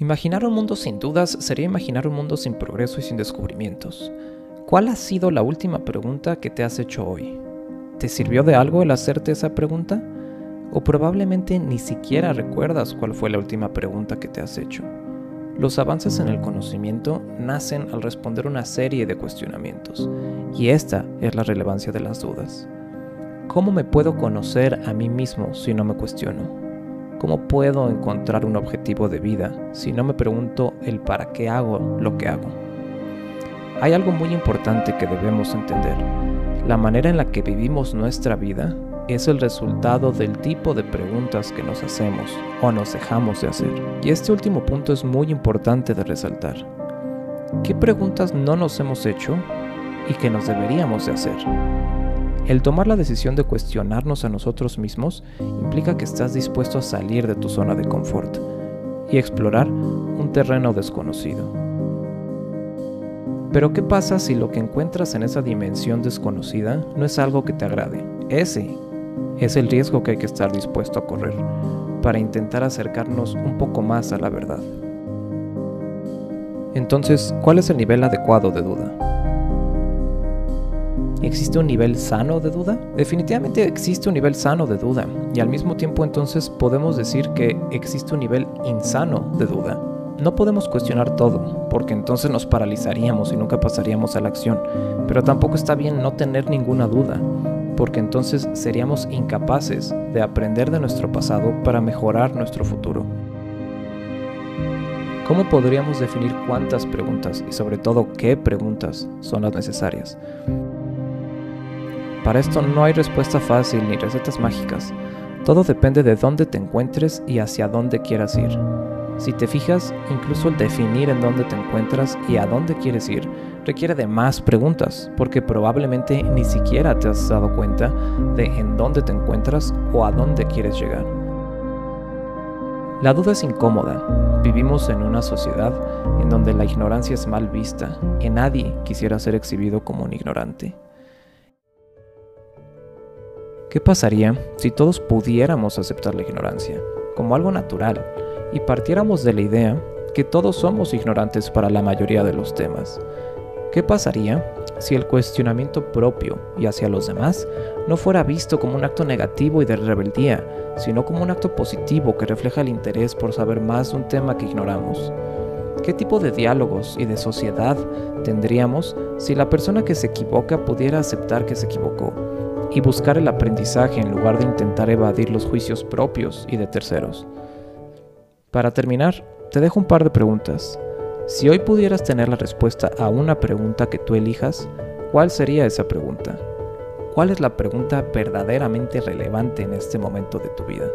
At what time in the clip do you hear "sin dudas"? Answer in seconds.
0.74-1.36